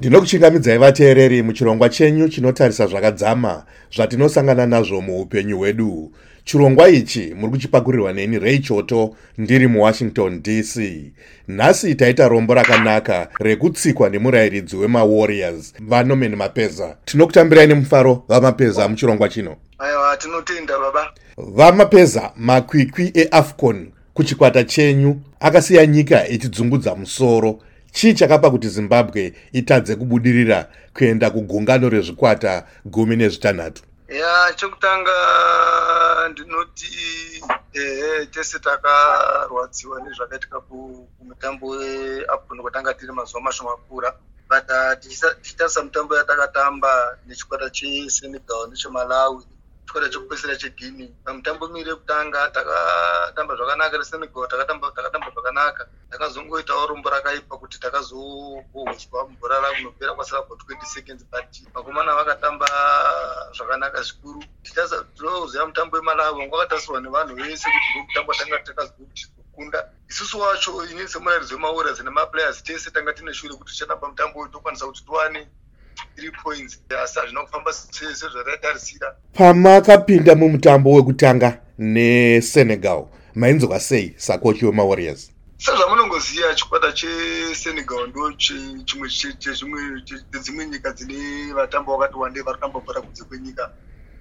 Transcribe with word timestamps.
ndinokuchingamidzai 0.00 0.78
vateereri 0.78 1.42
muchirongwa 1.42 1.88
chenyu 1.88 2.28
chinotarisa 2.28 2.86
zvakadzama 2.86 3.64
zvatinosangana 3.96 4.66
nazvo 4.66 5.00
muupenyu 5.00 5.58
hwedu. 5.58 6.12
Chirongwa 6.44 6.88
ichi 6.88 7.34
muri 7.34 7.50
kuchipakurirwa 7.52 8.12
neni 8.12 8.38
rei 8.38 8.58
choto 8.58 9.16
ndiri 9.38 9.66
muwashington 9.66 10.42
dc 10.42 10.76
nhasi 11.48 11.94
taita 11.94 12.28
rombo 12.28 12.54
rakanaka 12.54 13.28
rekutsikwa 13.40 14.08
nemurayiridzi 14.08 14.76
wemawarriors 14.76 15.74
vanomen 15.80 16.36
mapeza. 16.36 16.96
Tinokutambirai 17.04 17.66
nemufaro 17.66 18.24
vamapeza 18.28 18.88
muchirongwa 18.88 19.28
chino. 19.28 19.56
Aiwa 19.78 20.16
tinotenda 20.16 20.78
baba. 20.78 21.10
Vamapeza 21.36 22.32
makwikwi 22.36 23.12
eafcon 23.14 23.88
kuchikwata 24.14 24.64
chenyu 24.64 25.20
akasiya 25.40 25.86
nyika 25.86 26.28
ichidzungudza 26.28 26.94
musoro 26.94 27.58
chii 27.92 28.14
chakapa 28.14 28.50
kuti 28.50 28.68
zimbabwe 28.68 29.34
itadze 29.52 29.96
kubudirira 29.96 30.68
kuenda 30.94 31.30
kugungano 31.30 31.88
rezvikwata 31.88 32.66
gumi 32.84 33.16
nezvitanhatu? 33.16 33.82
Ya 34.08 34.52
chekutanga 34.56 35.12
ndinoti 36.30 36.90
ehe 37.72 38.26
tese 38.26 38.58
takarwadziwa 38.58 40.00
nezvakaitika 40.00 40.60
kumutambo 40.60 41.66
weafcon 41.66 42.60
kwatanga 42.62 42.94
tiri 42.94 43.12
mazuva 43.12 43.40
mashomakura 43.40 44.14
but 44.48 44.70
uh, 44.70 44.98
tichitarisa 45.00 45.82
mutambo 45.82 46.16
yatakatamba 46.16 47.18
nechikwata 47.26 47.70
chesenegal 47.70 48.68
nechemalawi 48.70 49.44
chikwata 49.86 50.08
chekupesera 50.08 50.56
cheguini 50.56 51.14
pamutambo 51.24 51.68
miri 51.68 51.88
yekutanga 51.90 52.48
takatamba 52.48 53.56
zvakanaka 53.56 53.98
resenegal 53.98 54.48
takatamba 54.48 54.90
zvakanaka. 55.40 55.86
Takazongoitawo 56.10 56.86
rombo 56.86 57.10
rakaipa 57.10 57.56
kuti 57.58 57.80
takazobohuswa 57.80 59.28
mubhora 59.28 59.60
rakunopera 59.60 60.14
kwasara 60.14 60.42
for 60.42 60.56
20 60.56 60.84
seconds 60.84 61.24
but 61.30 61.72
vakomana 61.74 62.14
vakatamba 62.14 62.66
zvakanaka 63.56 64.02
zvikuru. 64.02 64.44
Tinoziva 65.16 65.66
mutambo 65.66 65.96
wemalawi 65.96 66.38
wanga 66.40 66.56
wakatasirwa 66.56 67.00
nevanhu 67.00 67.34
vese 67.36 67.68
kuti 67.68 67.98
ndomutambo 67.98 68.34
tanga 68.34 68.58
takaziva 68.58 68.96
kuti 68.98 69.26
kunda 69.52 69.88
isusu 70.08 70.40
wacho 70.40 70.86
inini 70.86 71.08
semurairidzi 71.08 71.54
wemawarriors 71.54 72.00
nemaplayers 72.00 72.62
tese 72.62 72.90
tanga 72.90 73.12
tine 73.12 73.34
shure 73.34 73.54
kuti 73.54 73.72
tichatamba 73.72 74.08
mutambo 74.08 74.40
uyu 74.40 74.48
tokwanisa 74.48 74.86
kuti 74.86 75.04
tiwane 75.04 75.46
three 76.16 76.30
points. 76.30 76.80
Asi 77.02 77.18
hazvina 77.20 77.42
kufamba 77.42 77.72
sezvataitarisira 77.72 79.14
pamakapinda 79.32 80.34
mumutambo 80.34 80.92
wekutanga 80.92 81.58
nesenegal 81.78 83.06
mainzwa 83.34 83.80
sei 83.80 84.14
sakochi 84.16 84.66
wemawarriors 84.66 85.30
sezvamunongoziva 85.56 86.54
chikwata 86.54 86.92
chesenegal 86.92 88.08
ndo 88.08 88.32
chimwe 88.32 89.08
chedzimwe 89.38 90.66
nyika 90.66 90.92
dzine 90.92 91.52
vatambo 91.52 91.96
vakati 91.96 92.18
wandei 92.18 92.42
vari 92.42 92.58
kutamba 92.58 92.80
bhora 92.80 93.00
kunze 93.00 93.24
kwenyika 93.24 93.70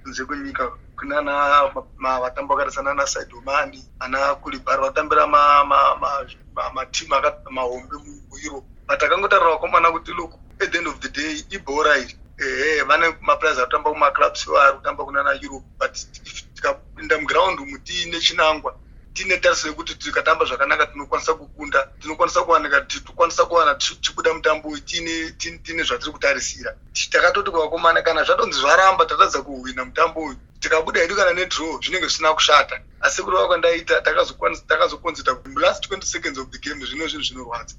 kunze 0.04 0.26
kwenyika 0.26 0.72
kunana 0.98 1.72
vatambo 2.22 2.56
vakaita 2.56 2.76
sanana 2.76 3.08
saidomani 3.08 3.86
ana 4.00 4.36
kulibhari 4.36 4.82
vatambira 4.82 5.28
matimu 6.74 7.16
mahombe 7.50 7.96
mueurope 8.30 8.68
but 8.88 9.04
akangotarira 9.04 9.52
vakomana 9.52 9.92
kuti 9.92 10.12
look 10.12 10.34
at 10.60 10.72
the 10.72 10.78
end 10.78 10.88
of 10.88 11.00
the 11.00 11.10
day 11.10 11.44
ibhora 11.50 11.98
iri 11.98 12.16
ehe 12.38 12.84
vane 12.84 13.16
maplayers 13.22 13.58
ari 13.58 13.66
kutamba 13.66 13.92
kumaclubs 13.92 14.50
vari 14.50 14.78
kutamba 14.78 15.06
kunana 15.06 15.32
europe 15.42 15.66
but 15.80 15.98
tikapinda 16.56 17.18
mugraundi 17.18 17.62
umu 17.64 17.78
tiine 17.80 18.20
chinangwa 18.20 18.76
tiine 19.14 19.38
tariso 19.38 19.68
yekuti 19.68 19.96
tikatamba 19.96 20.46
zvakanaka 20.46 20.86
tinokwanisa 20.88 21.34
kukunda 21.34 21.88
tinokwanisa 22.00 22.44
kuwanika 22.44 22.82
tikwanisa 22.82 23.46
kuwana 23.46 23.76
tichibuda 23.76 24.34
mutambo 24.34 24.70
uyu 24.70 24.82
tiine 24.82 25.84
zvatiri 25.84 26.12
kutarisira. 26.12 26.76
Takatoti 27.12 27.52
kuvakomana 27.52 28.02
kana 28.02 28.24
zvatonzi 28.24 28.60
zvaramba 28.60 29.06
tatadza 29.06 29.42
kuhwina 29.42 29.86
mutambo 29.86 30.20
uyu 30.22 30.38
tikabuda 30.60 31.02
hedu 31.02 31.16
kana 31.16 31.34
nedraw 31.34 31.82
zvinenge 31.82 32.06
zvisina 32.06 32.34
kushata. 32.34 32.82
Asi 33.02 33.22
kurova 33.24 33.48
kwandaita 33.48 34.02
takazokonzeta 34.02 35.38
last 35.62 35.92
20 35.92 36.02
seconds 36.04 36.38
of 36.38 36.50
the 36.50 36.70
game 36.70 36.86
zvino 36.86 37.08
zvinhu 37.08 37.24
zvinorwadza. 37.24 37.76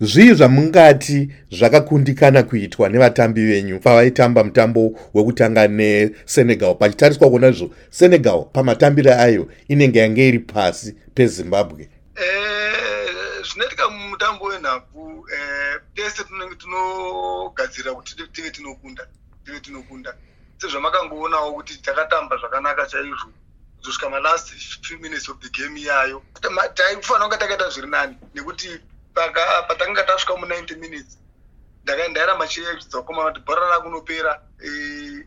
Zvii 0.00 0.34
zvamungati 0.34 1.28
zvakakundikana 1.50 2.42
kuitwa 2.42 2.88
nevatambi 2.88 3.46
venyu 3.46 3.80
pavaitamba 3.80 4.44
mutambo 4.44 4.98
wekutanga 5.14 5.68
nesenegal? 5.68 6.74
Pachitariswa 6.74 7.30
kuona 7.30 7.48
izvo 7.48 7.70
senegal 7.90 8.44
pamatambiro 8.52 9.12
ayo 9.12 9.48
inenge 9.68 9.98
yange 9.98 10.28
iri 10.28 10.38
pasi 10.38 10.94
pezimbabwe. 11.14 11.88
Eh, 12.16 13.42
zvinoitika 13.50 13.88
mumutambo 13.88 14.44
wenhabvu. 14.44 15.26
Eh, 15.32 15.80
tese 15.94 16.24
tinogadzirira 16.58 17.94
kuti 17.94 18.16
tive 18.32 18.50
tinokunda 18.50 19.06
tive 19.44 19.60
tinokunda 19.60 20.14
sezvamakangoonawo 20.60 21.52
kuti 21.54 21.78
takatamba 21.82 22.36
zvakanaka 22.36 22.86
chaizvo. 22.86 23.30
Kuzosvika 23.78 24.10
malast 24.10 24.48
few 24.82 24.98
minutes 24.98 25.28
of 25.28 25.38
the 25.40 25.48
game 25.50 25.80
iyayo 25.80 26.22
taifanira 26.74 27.28
kunge 27.28 27.36
takaita 27.36 27.70
zviri 27.70 27.88
nani 27.88 28.16
nekuti 28.34 28.68
patanga 29.68 30.02
tasvika 30.02 30.34
mu90 30.34 30.76
minutes 30.76 31.18
ndairamba 31.84 32.48
chiedza 32.48 32.98
kukomana 33.00 33.30
kuti 33.30 33.44
bhora 33.46 33.70
rakunopera 33.70 34.40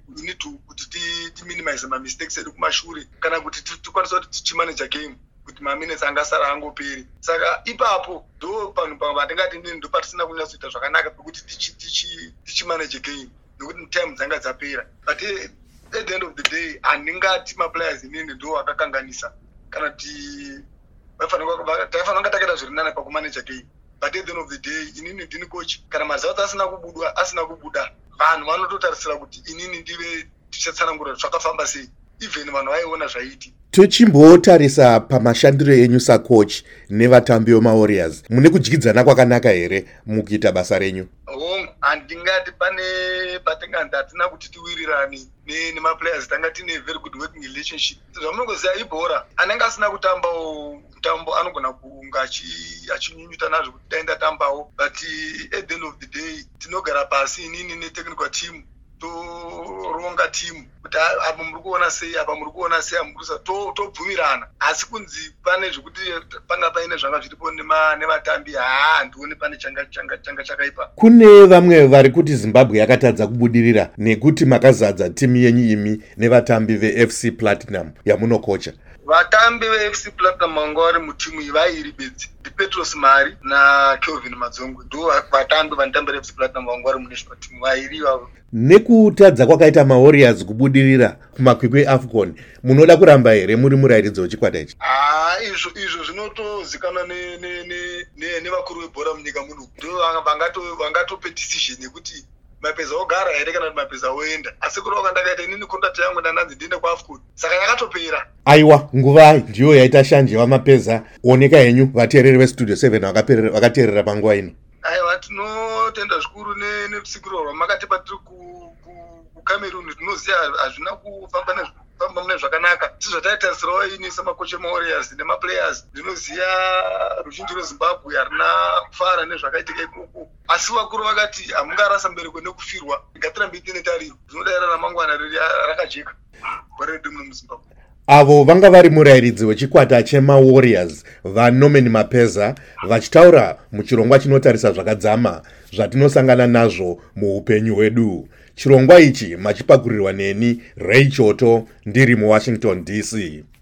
need 0.08 0.44
kuti 0.68 1.00
timinimize 1.34 1.88
mamistakes 1.88 2.38
edu 2.38 2.52
kumashure 2.54 3.08
kana 3.20 3.40
kuti 3.42 3.62
tikwanisa 3.64 4.20
kuti 4.20 4.30
tichimaneja 4.30 4.88
game 4.88 5.16
kuti 5.46 5.64
maminutes 5.64 6.04
angasara 6.04 6.52
angoperi. 6.52 7.08
Saka 7.20 7.62
ipapo 7.66 8.26
ndo 8.38 8.68
panhu 8.68 8.98
patingati 8.98 9.58
nini 9.58 9.78
ndo 9.78 9.90
patisina 9.90 10.26
kunyatsoita 10.26 10.70
zvakanaka 10.70 11.10
pekuti 11.10 11.42
tichimaneje 12.46 13.00
game 13.00 13.30
nekuti 13.62 13.90
time 13.90 14.16
dzanga 14.16 14.40
dzapera. 14.40 14.86
But 15.06 15.22
at 15.94 16.08
the 16.08 16.14
end 16.14 16.24
of 16.24 16.36
the 16.36 16.44
day 16.44 16.80
handingati 16.82 17.56
maplayers 17.58 18.04
inini 18.04 18.34
ndo 18.34 18.60
akakanganisa. 18.60 19.32
Kana 19.70 19.90
kuti 19.90 20.66
taifanira 21.20 21.58
kunga 22.16 22.30
takaita 22.30 22.56
zviri 22.56 22.74
nani 22.74 22.92
pakumaneja 22.92 23.42
game 23.42 23.68
but 24.00 24.16
at 24.16 24.26
the 24.26 24.32
end 24.32 24.42
of 24.42 24.50
the 24.50 24.58
day 24.58 24.90
inini 24.98 25.26
ndini 25.26 25.46
coach. 25.48 25.80
Kana 25.90 26.06
mazautsi 26.06 26.42
asina 26.42 26.68
kubudwa 26.68 27.18
asina 27.18 27.46
kubuda 27.46 27.92
vanhu 28.20 28.46
vanototarisira 28.46 29.18
kuti 29.18 29.44
inini 29.52 29.80
ndive 29.80 30.28
tichatsanangura 30.50 31.14
zvakafamba 31.14 31.68
sei 31.68 31.90
even 32.22 32.52
vanhu 32.52 32.72
vaiona 32.72 33.08
zvaiti. 33.08 33.54
Tichimbotarisa 33.72 35.00
pamashandiro 35.00 35.74
enyu 35.74 36.00
sacoach 36.00 36.64
nevatambi 36.90 37.54
vemawarriors. 37.54 38.24
Mune 38.30 38.50
kudyidzana 38.50 39.04
kwakanaka 39.04 39.50
here 39.50 39.86
mukuita 40.06 40.52
basa 40.52 40.80
renyu? 40.80 41.08
Hongu 41.26 41.68
handingati 41.82 42.52
pane 42.52 42.84
patinganzi 43.46 43.96
hatina 43.96 44.30
kuti 44.30 44.52
tiwirirani 44.52 45.28
nemaplayers 45.74 46.28
tanga 46.28 46.52
tine 46.52 46.80
very 46.80 47.00
good 47.00 47.16
working 47.16 47.44
relationship. 47.44 47.98
Zvamunongoziva 48.14 48.76
ibhora 48.76 49.26
anenge 49.38 49.64
asina 49.64 49.90
kutambawo 49.90 50.82
mutambo 50.96 51.36
anogona 51.36 51.74
kunga 51.74 52.22
achinyunyuta 52.96 53.50
nazvo 53.50 53.72
kuti 53.72 53.86
taenda 53.90 54.16
tambawo. 54.16 54.72
But 54.78 54.94
at 55.58 55.68
the 55.68 55.76
end 55.76 55.84
of 55.84 55.98
the 56.00 56.08
day 56.08 56.44
tinogara 56.60 57.06
pasi 57.06 57.46
inini 57.46 57.76
netechnical 57.76 58.30
team 58.32 58.64
toronga 59.02 60.28
timu. 60.28 60.66
Kuti 60.82 60.98
apa 60.98 61.44
muri 61.44 61.62
kuona 61.62 61.90
sei 61.92 62.18
apa 62.18 62.36
muri 62.36 62.52
kuona 62.52 62.82
sei 62.82 63.00
amurusa 63.00 63.40
tobvumirana. 63.76 64.48
Asi 64.60 64.86
kunzi 64.86 65.34
pane 65.44 65.70
zvekuti 65.70 66.02
panga 66.48 66.72
paine 66.72 66.98
zvanga 66.98 67.20
zviripo 67.20 67.52
nevatambi 67.52 68.54
haa 68.54 68.98
handioni 68.98 69.36
pane 69.36 69.58
changa 69.58 70.44
chakaipa. 70.44 70.90
Kune 70.96 71.46
vamwe 71.46 71.88
vari 71.88 72.10
kuti 72.10 72.36
zimbabwe 72.36 72.78
yakatadza 72.78 73.28
kubudirira 73.28 73.90
nekuti 73.98 74.46
makazadza 74.46 75.10
timu 75.10 75.36
yenyu 75.38 75.72
imi 75.72 76.04
nevatambi 76.18 76.76
vefc 76.76 77.38
platinum 77.38 77.92
yamunokocha. 78.06 78.74
Vatambi 79.06 79.70
vefc 79.70 80.10
platinum 80.18 80.56
vanga 80.56 80.82
vari 80.82 81.00
mutimu 81.00 81.42
iyi 81.42 81.52
vairi 81.52 81.92
bedzi 81.92 82.30
ndipetros 82.62 82.96
mari 82.96 83.38
nakelvin 83.44 84.36
madzongwe 84.36 84.86
ndo 84.86 85.12
vatambi 85.32 85.76
vanotambira 85.76 86.22
fc 86.22 86.36
platinum 86.36 86.66
vanga 86.66 86.84
vari 86.84 87.00
munational 87.00 87.38
team. 87.40 87.62
Vairi 87.62 87.98
ivavo 87.98 88.30
nekutadza 88.54 89.46
kwakaita 89.46 89.86
mawarriors 89.86 90.46
kubudirira 90.46 91.10
kumakwikwi 91.36 91.82
eafcon 91.82 92.36
munoda 92.64 92.98
kuramba 92.98 93.32
here? 93.32 93.56
Muri 93.56 93.76
murayiridzi 93.76 94.22
wechikwata 94.22 94.60
ichi? 94.60 94.76
Haa 94.80 95.40
izvo 95.42 95.72
izvo 95.86 96.04
zvinotozikanwa 96.04 97.04
nevakuru 98.44 98.82
vebhora 98.82 99.14
munyika 99.14 99.42
muno 99.42 99.68
ndo 99.78 99.90
vangatope 100.80 101.30
decision 101.30 101.82
yekuti 101.82 102.26
mapeza 102.62 102.96
ogara 102.96 103.32
here 103.32 103.52
kana 103.52 103.66
kuti 103.66 103.76
mapeza 103.76 104.12
oenda. 104.12 104.54
Asi 104.62 104.82
kurova 104.82 105.04
kandakaita 105.04 105.44
inini 105.44 105.66
kondati 105.66 106.02
yangu 106.02 106.20
ndandanzi 106.22 106.56
ndiende 106.56 106.78
kuafcon 106.78 107.20
saka 107.36 107.56
yakatopera. 107.56 108.28
Aiwa 108.46 108.90
nguva 108.96 109.34
ndiyo 109.34 109.76
yaita 109.76 110.04
shanje 110.04 110.38
vamapeza 110.38 111.04
oneka 111.24 111.58
henyu 111.58 111.90
vateereri 111.94 112.38
vestudio 112.38 112.76
7 112.76 113.50
vakateerera 113.52 114.04
panguva 114.04 114.36
ino. 114.36 114.52
Aiwa 114.84 115.18
tinotenda 115.18 116.20
zvikuru 116.20 116.56
nerusikiro 116.56 117.44
rwamakatipa 117.44 118.00
tiri 118.00 118.18
kucameroon 119.34 119.96
tinoziva 119.96 120.38
hazvina 120.64 120.92
kufamba 120.92 121.54
famba 122.02 122.22
mune 122.22 122.38
zvakanaka. 122.38 122.94
Sezvataitarisirawo 123.00 123.86
ini 123.86 124.12
semakochi 124.12 124.56
emawarriors 124.56 125.12
nemaplayers. 125.12 125.86
Ndinoziva 125.94 126.50
ruzhinji 127.26 127.54
rwezimbabwe 127.54 128.16
harina 128.18 128.48
kufara 128.88 129.26
nezvakaitika 129.26 129.84
ikoko. 129.84 130.30
Asi 130.48 130.74
vakuru 130.74 131.04
vakati 131.04 131.44
hamungarasa 131.54 132.10
mbereko 132.10 132.42
nekufirwa. 132.42 133.02
Ngatirambe 133.18 133.60
tiine 133.60 133.82
tariro 133.82 134.16
zvinodaira 134.30 134.66
ramangwana 134.66 135.18
rakajeka. 135.68 136.14
Gore 136.78 136.92
redu 136.92 137.12
muno 137.12 137.26
muzimbabwe 137.26 137.81
avo 138.14 138.44
vanga 138.44 138.70
vari 138.70 138.90
murayiridzi 138.90 139.46
wechikwata 139.46 140.04
chemawarriors 140.04 141.04
vanorman 141.24 141.90
mapeza 141.90 142.56
vachitaura 142.88 143.58
muchirongwa 143.72 144.20
chinotarisa 144.20 144.72
zvakadzama 144.72 145.42
zvatinosangana 145.74 146.48
nazvo 146.48 147.02
muupenyu 147.16 147.76
hwedu. 147.76 148.28
Chirongwa 148.56 149.00
ichi 149.00 149.36
machipakurirwa 149.36 150.14
neni 150.14 150.62
ray 150.78 151.06
choto 151.06 151.68
ndiri 151.86 152.16
muwashington 152.16 152.86
dc 152.86 153.44